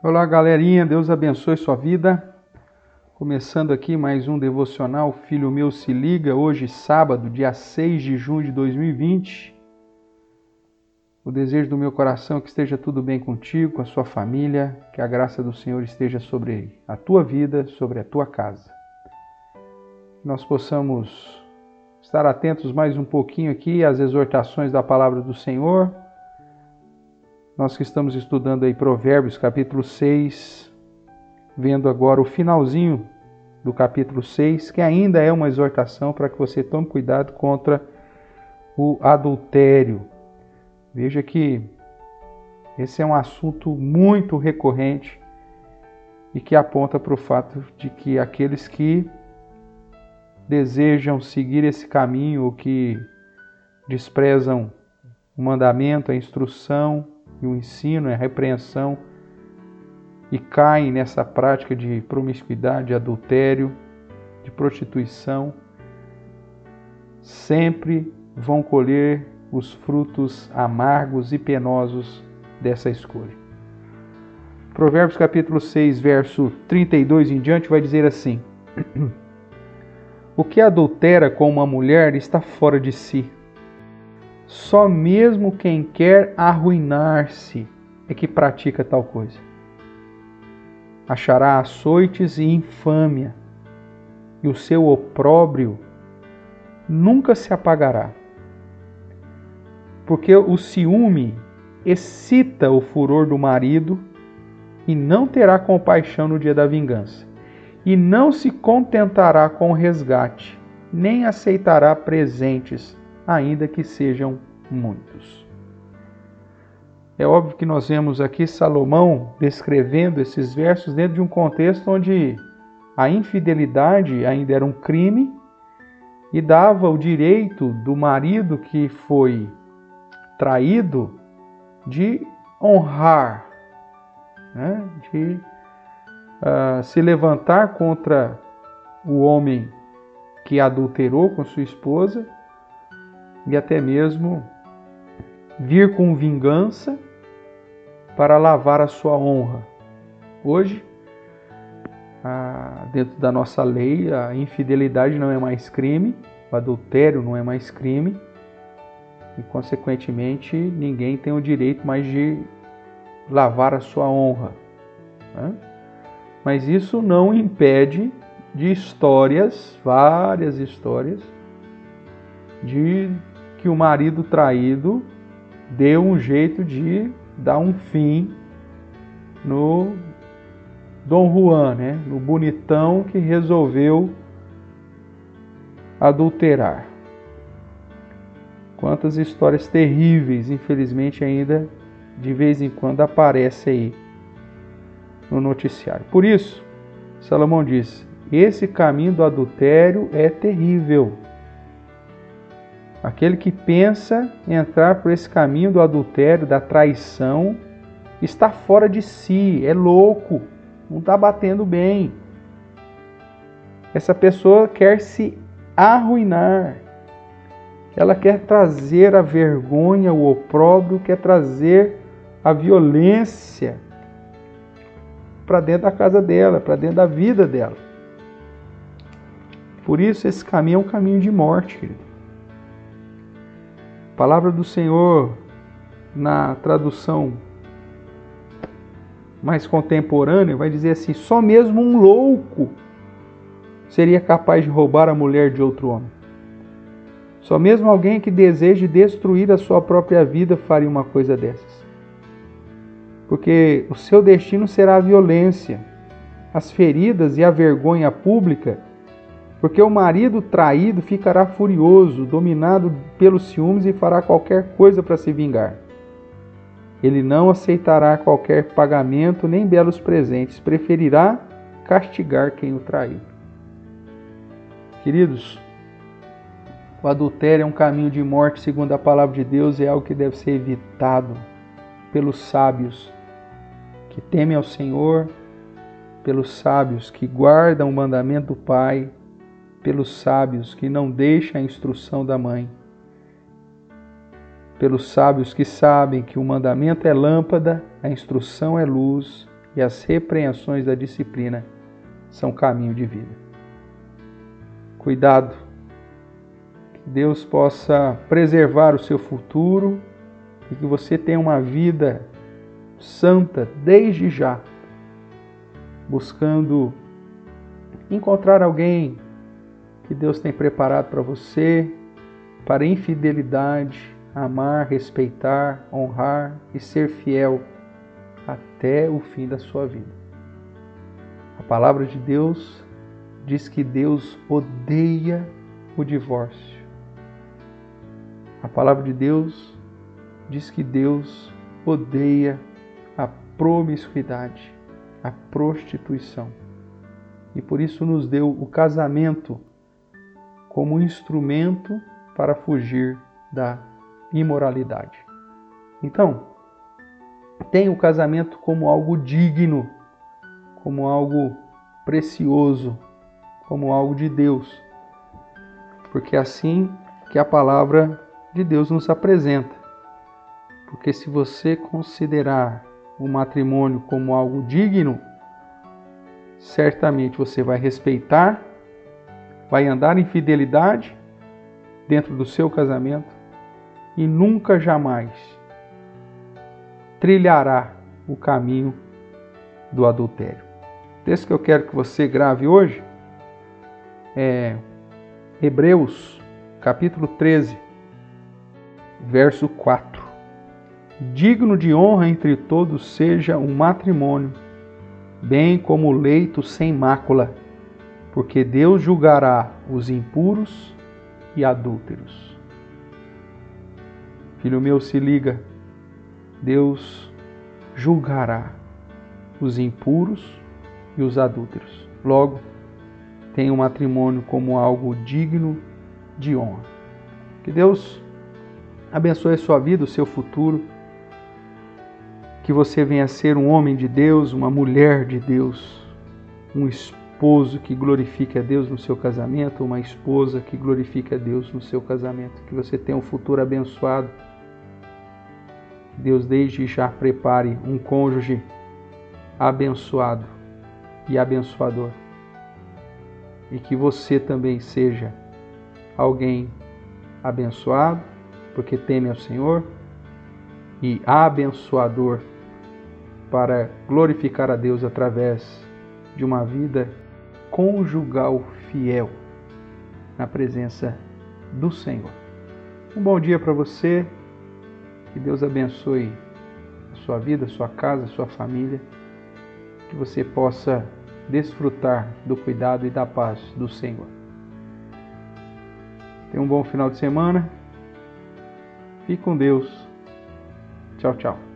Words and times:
Olá, 0.00 0.24
galerinha, 0.24 0.86
Deus 0.86 1.10
abençoe 1.10 1.56
sua 1.56 1.74
vida. 1.74 2.32
Começando 3.16 3.72
aqui 3.72 3.96
mais 3.96 4.28
um 4.28 4.38
devocional 4.38 5.12
Filho 5.12 5.50
Meu 5.50 5.72
Se 5.72 5.92
Liga, 5.92 6.36
hoje, 6.36 6.68
sábado, 6.68 7.28
dia 7.28 7.52
6 7.52 8.00
de 8.00 8.16
junho 8.16 8.44
de 8.44 8.52
2020. 8.52 9.52
O 11.24 11.32
desejo 11.32 11.68
do 11.68 11.76
meu 11.76 11.90
coração 11.90 12.36
é 12.36 12.40
que 12.40 12.46
esteja 12.46 12.78
tudo 12.78 13.02
bem 13.02 13.18
contigo, 13.18 13.72
com 13.72 13.82
a 13.82 13.86
sua 13.86 14.04
família, 14.04 14.78
que 14.92 15.00
a 15.02 15.06
graça 15.08 15.42
do 15.42 15.52
Senhor 15.52 15.82
esteja 15.82 16.20
sobre 16.20 16.80
a 16.86 16.96
tua 16.96 17.24
vida, 17.24 17.66
sobre 17.66 17.98
a 17.98 18.04
tua 18.04 18.24
casa. 18.24 18.70
Que 20.22 20.28
nós 20.28 20.44
possamos 20.44 21.44
estar 22.00 22.24
atentos 22.24 22.70
mais 22.70 22.96
um 22.96 23.04
pouquinho 23.04 23.50
aqui 23.50 23.84
às 23.84 23.98
exortações 23.98 24.70
da 24.70 24.80
palavra 24.80 25.20
do 25.20 25.34
Senhor 25.34 25.92
nós 27.58 27.76
que 27.76 27.82
estamos 27.82 28.14
estudando 28.14 28.62
aí 28.62 28.72
Provérbios 28.72 29.36
capítulo 29.36 29.82
6, 29.82 30.72
vendo 31.56 31.88
agora 31.88 32.20
o 32.20 32.24
finalzinho 32.24 33.04
do 33.64 33.72
capítulo 33.72 34.22
6, 34.22 34.70
que 34.70 34.80
ainda 34.80 35.20
é 35.20 35.32
uma 35.32 35.48
exortação 35.48 36.12
para 36.12 36.28
que 36.28 36.38
você 36.38 36.62
tome 36.62 36.86
cuidado 36.86 37.32
contra 37.32 37.82
o 38.76 38.96
adultério. 39.00 40.02
Veja 40.94 41.20
que 41.20 41.60
esse 42.78 43.02
é 43.02 43.06
um 43.06 43.12
assunto 43.12 43.70
muito 43.74 44.36
recorrente 44.36 45.20
e 46.32 46.40
que 46.40 46.54
aponta 46.54 47.00
para 47.00 47.14
o 47.14 47.16
fato 47.16 47.64
de 47.76 47.90
que 47.90 48.20
aqueles 48.20 48.68
que 48.68 49.10
desejam 50.46 51.20
seguir 51.20 51.64
esse 51.64 51.88
caminho 51.88 52.44
ou 52.44 52.52
que 52.52 52.96
desprezam 53.88 54.72
o 55.36 55.42
mandamento, 55.42 56.12
a 56.12 56.14
instrução, 56.14 57.17
e 57.40 57.46
o 57.46 57.54
ensino, 57.54 58.10
a 58.10 58.16
repreensão, 58.16 58.98
e 60.30 60.38
caem 60.38 60.92
nessa 60.92 61.24
prática 61.24 61.74
de 61.74 62.02
promiscuidade, 62.02 62.88
de 62.88 62.94
adultério, 62.94 63.72
de 64.44 64.50
prostituição, 64.50 65.54
sempre 67.22 68.12
vão 68.36 68.62
colher 68.62 69.26
os 69.50 69.72
frutos 69.72 70.50
amargos 70.54 71.32
e 71.32 71.38
penosos 71.38 72.22
dessa 72.60 72.90
escolha. 72.90 73.36
Provérbios 74.74 75.16
capítulo 75.16 75.60
6, 75.60 75.98
verso 75.98 76.52
32 76.68 77.30
em 77.30 77.40
diante 77.40 77.68
vai 77.68 77.80
dizer 77.80 78.04
assim: 78.04 78.40
O 80.36 80.44
que 80.44 80.60
adultera 80.60 81.30
com 81.30 81.50
uma 81.50 81.66
mulher 81.66 82.14
está 82.14 82.40
fora 82.40 82.78
de 82.78 82.92
si 82.92 83.28
só 84.48 84.88
mesmo 84.88 85.52
quem 85.52 85.82
quer 85.82 86.32
arruinar-se 86.34 87.68
é 88.08 88.14
que 88.14 88.26
pratica 88.26 88.82
tal 88.82 89.04
coisa. 89.04 89.38
Achará 91.06 91.60
açoites 91.60 92.38
e 92.38 92.44
infâmia, 92.44 93.34
e 94.42 94.48
o 94.48 94.54
seu 94.54 94.86
opróbrio 94.86 95.78
nunca 96.88 97.34
se 97.34 97.52
apagará. 97.52 98.10
Porque 100.06 100.34
o 100.34 100.56
ciúme 100.56 101.34
excita 101.84 102.70
o 102.70 102.80
furor 102.80 103.26
do 103.26 103.36
marido 103.36 103.98
e 104.86 104.94
não 104.94 105.26
terá 105.26 105.58
compaixão 105.58 106.26
no 106.26 106.38
dia 106.38 106.54
da 106.54 106.66
vingança, 106.66 107.26
e 107.84 107.94
não 107.94 108.32
se 108.32 108.50
contentará 108.50 109.50
com 109.50 109.72
o 109.72 109.74
resgate, 109.74 110.58
nem 110.90 111.26
aceitará 111.26 111.94
presentes 111.94 112.97
ainda 113.28 113.68
que 113.68 113.84
sejam 113.84 114.38
muitos. 114.70 115.46
É 117.18 117.26
óbvio 117.26 117.58
que 117.58 117.66
nós 117.66 117.86
vemos 117.86 118.22
aqui 118.22 118.46
Salomão 118.46 119.34
descrevendo 119.38 120.18
esses 120.18 120.54
versos 120.54 120.94
dentro 120.94 121.14
de 121.14 121.20
um 121.20 121.28
contexto 121.28 121.90
onde 121.90 122.36
a 122.96 123.10
infidelidade 123.10 124.24
ainda 124.24 124.54
era 124.54 124.64
um 124.64 124.72
crime 124.72 125.30
e 126.32 126.40
dava 126.40 126.88
o 126.88 126.96
direito 126.96 127.68
do 127.84 127.94
marido 127.94 128.56
que 128.56 128.88
foi 128.88 129.50
traído 130.38 131.20
de 131.86 132.26
honrar, 132.62 133.46
né? 134.54 134.88
de 135.10 135.40
uh, 136.40 136.82
se 136.82 137.02
levantar 137.02 137.74
contra 137.74 138.40
o 139.04 139.20
homem 139.20 139.68
que 140.44 140.60
adulterou 140.60 141.30
com 141.30 141.44
sua 141.44 141.62
esposa 141.62 142.26
e 143.48 143.56
até 143.56 143.80
mesmo 143.80 144.44
vir 145.58 145.96
com 145.96 146.14
vingança 146.14 146.98
para 148.16 148.36
lavar 148.36 148.80
a 148.80 148.86
sua 148.86 149.16
honra. 149.16 149.66
Hoje, 150.44 150.84
dentro 152.92 153.18
da 153.18 153.32
nossa 153.32 153.62
lei, 153.64 154.12
a 154.12 154.34
infidelidade 154.34 155.18
não 155.18 155.30
é 155.30 155.38
mais 155.38 155.68
crime, 155.68 156.14
o 156.52 156.56
adultério 156.56 157.22
não 157.22 157.36
é 157.36 157.42
mais 157.42 157.70
crime, 157.70 158.20
e 159.38 159.42
consequentemente 159.42 160.56
ninguém 160.56 161.16
tem 161.16 161.32
o 161.32 161.40
direito 161.40 161.86
mais 161.86 162.04
de 162.04 162.38
lavar 163.30 163.72
a 163.72 163.80
sua 163.80 164.08
honra. 164.08 164.52
Né? 165.34 165.54
Mas 166.44 166.68
isso 166.68 167.00
não 167.00 167.32
impede 167.32 168.12
de 168.54 168.72
histórias, 168.72 169.78
várias 169.84 170.58
histórias, 170.58 171.20
de 172.62 173.10
que 173.58 173.68
o 173.68 173.76
marido 173.76 174.22
traído 174.22 175.02
deu 175.70 176.02
um 176.04 176.18
jeito 176.18 176.64
de 176.64 177.10
dar 177.36 177.58
um 177.58 177.74
fim 177.74 178.32
no 179.44 179.94
Dom 181.04 181.32
Juan, 181.32 181.74
né? 181.74 181.98
no 182.06 182.18
bonitão 182.18 183.04
que 183.04 183.18
resolveu 183.18 184.10
adulterar. 186.00 186.86
Quantas 188.76 189.16
histórias 189.16 189.66
terríveis, 189.66 190.50
infelizmente, 190.50 191.24
ainda 191.24 191.68
de 192.16 192.32
vez 192.32 192.62
em 192.62 192.70
quando 192.70 193.00
aparece 193.00 193.70
aí 193.70 193.94
no 195.30 195.40
noticiário. 195.40 196.04
Por 196.10 196.24
isso, 196.24 196.64
Salomão 197.20 197.64
diz: 197.64 198.06
esse 198.30 198.66
caminho 198.68 199.12
do 199.12 199.24
adultério 199.24 200.08
é 200.12 200.28
terrível. 200.28 201.12
Aquele 203.02 203.36
que 203.36 203.52
pensa 203.52 204.28
entrar 204.48 204.96
por 204.96 205.12
esse 205.12 205.28
caminho 205.28 205.70
do 205.70 205.80
adultério, 205.80 206.46
da 206.46 206.60
traição, 206.60 207.56
está 208.20 208.50
fora 208.50 208.88
de 208.88 209.00
si, 209.00 209.64
é 209.64 209.72
louco, 209.72 210.42
não 210.90 210.98
está 210.98 211.16
batendo 211.16 211.64
bem. 211.64 212.12
Essa 213.94 214.14
pessoa 214.14 214.66
quer 214.66 215.00
se 215.00 215.38
arruinar, 215.76 216.76
ela 217.96 218.14
quer 218.16 218.40
trazer 218.40 219.14
a 219.14 219.22
vergonha, 219.22 220.12
o 220.12 220.28
opróbrio, 220.28 220.98
quer 220.98 221.18
trazer 221.18 221.98
a 222.42 222.52
violência 222.52 223.76
para 225.46 225.60
dentro 225.60 225.82
da 225.82 225.92
casa 225.92 226.20
dela, 226.20 226.60
para 226.60 226.76
dentro 226.76 226.96
da 226.96 227.06
vida 227.06 227.46
dela. 227.46 227.76
Por 229.84 230.00
isso, 230.00 230.26
esse 230.26 230.44
caminho 230.44 230.76
é 230.76 230.78
um 230.80 230.84
caminho 230.84 231.20
de 231.20 231.30
morte, 231.30 231.78
querido 231.78 232.07
palavra 234.18 234.50
do 234.50 234.64
Senhor 234.64 235.30
na 236.12 236.56
tradução 236.56 237.34
mais 239.40 239.64
contemporânea 239.64 240.56
vai 240.56 240.68
dizer 240.68 240.90
assim: 240.90 241.14
só 241.14 241.40
mesmo 241.40 241.80
um 241.80 242.00
louco 242.00 242.68
seria 243.88 244.20
capaz 244.20 244.64
de 244.64 244.70
roubar 244.70 245.08
a 245.08 245.14
mulher 245.14 245.52
de 245.52 245.62
outro 245.62 245.90
homem. 245.90 246.10
Só 247.40 247.60
mesmo 247.60 247.88
alguém 247.88 248.18
que 248.18 248.28
deseje 248.28 248.88
destruir 248.88 249.52
a 249.52 249.56
sua 249.56 249.80
própria 249.80 250.24
vida 250.24 250.56
faria 250.56 250.88
uma 250.88 251.04
coisa 251.04 251.36
dessas. 251.36 251.86
Porque 253.28 253.86
o 253.88 253.94
seu 253.94 254.20
destino 254.20 254.66
será 254.66 254.96
a 254.96 255.00
violência, 255.00 255.80
as 256.52 256.72
feridas 256.72 257.38
e 257.38 257.44
a 257.44 257.52
vergonha 257.52 258.10
pública 258.10 258.80
porque 259.60 259.82
o 259.82 259.90
marido 259.90 260.40
traído 260.40 261.02
ficará 261.02 261.46
furioso, 261.46 262.24
dominado 262.24 262.94
pelos 263.18 263.48
ciúmes 263.48 263.84
e 263.84 263.92
fará 263.92 264.22
qualquer 264.22 264.74
coisa 264.76 265.02
para 265.02 265.16
se 265.16 265.32
vingar. 265.32 265.74
Ele 267.02 267.22
não 267.22 267.50
aceitará 267.50 268.16
qualquer 268.16 268.74
pagamento 268.74 269.48
nem 269.48 269.66
belos 269.66 269.98
presentes, 269.98 270.60
preferirá 270.60 271.38
castigar 271.84 272.52
quem 272.52 272.74
o 272.74 272.80
traiu. 272.80 273.20
Queridos, 275.02 275.60
o 277.02 277.08
adultério 277.08 277.62
é 277.62 277.66
um 277.66 277.72
caminho 277.72 278.10
de 278.10 278.22
morte, 278.22 278.60
segundo 278.60 278.92
a 278.92 278.98
palavra 278.98 279.36
de 279.36 279.44
Deus, 279.44 279.80
é 279.80 279.88
algo 279.88 280.04
que 280.04 280.14
deve 280.14 280.36
ser 280.36 280.52
evitado 280.52 281.36
pelos 282.12 282.38
sábios 282.38 283.12
que 284.10 284.20
temem 284.20 284.56
ao 284.56 284.64
Senhor, 284.64 285.28
pelos 286.24 286.50
sábios 286.58 287.10
que 287.10 287.26
guardam 287.26 287.88
o 287.88 287.92
mandamento 287.92 288.48
do 288.48 288.56
Pai 288.56 289.08
pelos 289.82 290.20
sábios 290.20 290.74
que 290.74 290.88
não 290.88 291.10
deixam 291.10 291.60
a 291.60 291.64
instrução 291.64 292.24
da 292.24 292.36
mãe, 292.36 292.68
pelos 294.78 295.08
sábios 295.10 295.52
que 295.52 295.64
sabem 295.64 296.22
que 296.22 296.38
o 296.38 296.44
mandamento 296.44 297.06
é 297.06 297.12
lâmpada, 297.12 297.82
a 298.02 298.08
instrução 298.08 298.78
é 298.78 298.84
luz 298.84 299.48
e 299.74 299.82
as 299.82 300.04
repreensões 300.04 300.84
da 300.84 300.94
disciplina 300.94 301.64
são 302.30 302.52
caminho 302.52 302.94
de 302.94 303.04
vida. 303.04 303.48
Cuidado, 304.98 305.56
que 306.92 307.10
Deus 307.10 307.44
possa 307.44 308.18
preservar 308.28 308.94
o 308.94 308.98
seu 308.98 309.18
futuro 309.18 310.00
e 310.70 310.74
que 310.74 310.86
você 310.86 311.16
tenha 311.16 311.40
uma 311.40 311.60
vida 311.60 312.22
santa 312.98 313.68
desde 313.84 314.28
já, 314.28 314.60
buscando 316.08 316.92
encontrar 318.10 318.62
alguém 318.62 319.18
que 320.08 320.14
Deus 320.14 320.40
tem 320.40 320.50
preparado 320.50 321.10
para 321.10 321.20
você, 321.20 321.86
para 322.64 322.84
infidelidade, 322.84 324.16
amar, 324.34 324.86
respeitar, 324.86 325.86
honrar 325.92 326.58
e 326.74 326.80
ser 326.80 327.10
fiel 327.10 327.62
até 328.46 329.08
o 329.08 329.20
fim 329.20 329.46
da 329.46 329.58
sua 329.58 329.86
vida. 329.86 330.10
A 331.58 331.62
palavra 331.62 332.06
de 332.06 332.18
Deus 332.18 332.82
diz 333.44 333.68
que 333.68 333.84
Deus 333.84 334.38
odeia 334.48 335.46
o 335.94 336.02
divórcio. 336.02 336.78
A 338.62 338.68
palavra 338.68 339.02
de 339.02 339.12
Deus 339.12 339.78
diz 340.48 340.70
que 340.70 340.82
Deus 340.82 341.52
odeia 341.84 342.58
a 343.16 343.28
promiscuidade, 343.58 344.74
a 345.22 345.30
prostituição. 345.50 346.48
E 347.54 347.60
por 347.60 347.78
isso 347.78 348.06
nos 348.06 348.26
deu 348.26 348.50
o 348.50 348.66
casamento 348.66 349.60
como 350.78 351.00
instrumento 351.00 352.00
para 352.36 352.54
fugir 352.54 353.18
da 353.50 353.80
imoralidade. 354.32 355.18
Então, 356.00 356.46
tenha 357.72 357.90
o 357.90 357.96
casamento 357.96 358.60
como 358.60 358.88
algo 358.88 359.16
digno, 359.16 359.90
como 360.84 361.08
algo 361.08 361.56
precioso, 362.04 362.96
como 363.66 363.92
algo 363.92 364.14
de 364.14 364.28
Deus. 364.28 364.80
Porque 366.12 366.36
é 366.36 366.38
assim 366.38 366.88
que 367.32 367.40
a 367.40 367.44
palavra 367.44 368.16
de 368.54 368.62
Deus 368.62 368.88
nos 368.88 369.10
apresenta. 369.10 369.74
Porque 370.90 371.12
se 371.12 371.28
você 371.28 371.74
considerar 371.74 372.84
o 373.18 373.26
matrimônio 373.26 373.98
como 374.02 374.32
algo 374.32 374.62
digno, 374.62 375.18
certamente 376.56 377.36
você 377.36 377.64
vai 377.64 377.78
respeitar, 377.78 378.62
vai 379.70 379.86
andar 379.86 380.18
em 380.18 380.24
fidelidade 380.24 381.16
dentro 382.08 382.34
do 382.34 382.44
seu 382.44 382.70
casamento 382.70 383.28
e 384.16 384.26
nunca 384.26 384.80
jamais 384.80 385.30
trilhará 387.20 387.92
o 388.26 388.36
caminho 388.36 388.94
do 389.92 390.06
adultério. 390.06 390.64
O 391.20 391.24
texto 391.24 391.46
que 391.46 391.52
eu 391.52 391.58
quero 391.58 391.84
que 391.84 391.94
você 391.94 392.26
grave 392.26 392.66
hoje 392.66 393.02
é 394.36 394.76
Hebreus, 395.60 396.40
capítulo 396.80 397.26
13, 397.26 397.76
verso 399.20 399.68
4. 399.68 400.22
Digno 401.34 401.76
de 401.76 401.92
honra 401.92 402.28
entre 402.28 402.56
todos 402.56 403.14
seja 403.16 403.58
um 403.58 403.74
matrimônio, 403.74 404.52
bem 405.42 405.76
como 405.76 406.08
o 406.08 406.12
leito 406.12 406.62
sem 406.62 406.92
mácula, 406.92 407.52
porque 408.32 408.64
Deus 408.64 409.02
julgará 409.02 409.72
os 409.90 410.10
impuros 410.10 410.94
e 411.56 411.64
adúlteros. 411.64 412.56
Filho 414.58 414.80
meu, 414.80 415.00
se 415.00 415.18
liga. 415.18 415.60
Deus 416.60 417.32
julgará 417.94 418.72
os 419.60 419.78
impuros 419.78 420.60
e 421.16 421.22
os 421.22 421.38
adúlteros. 421.38 422.08
Logo, 422.24 422.60
tenha 423.54 423.72
o 423.72 423.76
matrimônio 423.76 424.42
como 424.42 424.78
algo 424.78 425.14
digno 425.16 425.78
de 426.38 426.56
honra. 426.56 426.82
Que 427.62 427.72
Deus 427.72 428.22
abençoe 429.12 429.54
a 429.54 429.58
sua 429.58 429.78
vida, 429.78 430.04
o 430.04 430.06
seu 430.06 430.26
futuro. 430.26 430.82
Que 432.62 432.72
você 432.72 433.04
venha 433.04 433.24
a 433.24 433.28
ser 433.28 433.56
um 433.56 433.68
homem 433.68 433.96
de 433.96 434.06
Deus, 434.06 434.52
uma 434.52 434.70
mulher 434.70 435.24
de 435.24 435.38
Deus, 435.38 436.06
um 436.74 436.86
esposo 437.38 437.78
que 437.78 437.94
glorifique 437.94 438.58
a 438.58 438.62
Deus 438.62 438.90
no 438.90 438.98
seu 438.98 439.16
casamento, 439.16 439.84
uma 439.84 440.00
esposa 440.00 440.60
que 440.60 440.76
glorifique 440.76 441.32
a 441.32 441.38
Deus 441.38 441.72
no 441.72 441.80
seu 441.80 442.00
casamento. 442.00 442.60
Que 442.64 442.74
você 442.74 442.98
tenha 442.98 443.16
um 443.16 443.22
futuro 443.22 443.62
abençoado 443.62 444.28
Deus 446.16 446.44
desde 446.44 446.84
já 446.84 447.06
prepare 447.06 447.78
um 447.86 447.96
cônjuge 447.96 448.60
abençoado 449.56 450.44
e 451.28 451.38
abençoador. 451.38 452.10
E 453.70 453.78
que 453.78 453.94
você 453.94 454.40
também 454.40 454.80
seja 454.80 455.32
alguém 456.16 456.68
abençoado, 457.44 458.20
porque 458.74 458.98
teme 458.98 459.28
ao 459.28 459.36
Senhor, 459.36 459.84
e 461.00 461.22
abençoador 461.24 462.40
para 463.48 463.88
glorificar 464.08 464.72
a 464.72 464.76
Deus 464.76 465.04
através 465.04 465.86
de 466.36 466.44
uma 466.44 466.64
vida 466.64 467.08
conjugal 467.70 468.64
fiel 468.90 469.30
na 470.36 470.46
presença 470.46 471.16
do 471.72 471.90
Senhor. 471.90 472.30
Um 473.16 473.22
bom 473.22 473.38
dia 473.40 473.58
para 473.58 473.72
você. 473.72 474.26
Que 475.32 475.40
Deus 475.40 475.62
abençoe 475.62 476.32
a 477.12 477.16
sua 477.16 477.38
vida, 477.38 477.66
a 477.66 477.68
sua 477.68 477.88
casa, 477.88 478.24
a 478.24 478.28
sua 478.28 478.46
família. 478.46 479.00
Que 480.08 480.16
você 480.16 480.42
possa 480.42 481.06
desfrutar 481.48 482.28
do 482.46 482.56
cuidado 482.56 483.06
e 483.06 483.10
da 483.10 483.26
paz 483.26 483.60
do 483.76 483.88
Senhor. 483.88 484.26
Tenha 486.50 486.62
um 486.62 486.68
bom 486.68 486.82
final 486.84 487.10
de 487.10 487.18
semana. 487.18 487.68
Fique 489.26 489.42
com 489.42 489.56
Deus. 489.56 490.06
Tchau, 491.18 491.34
tchau. 491.34 491.67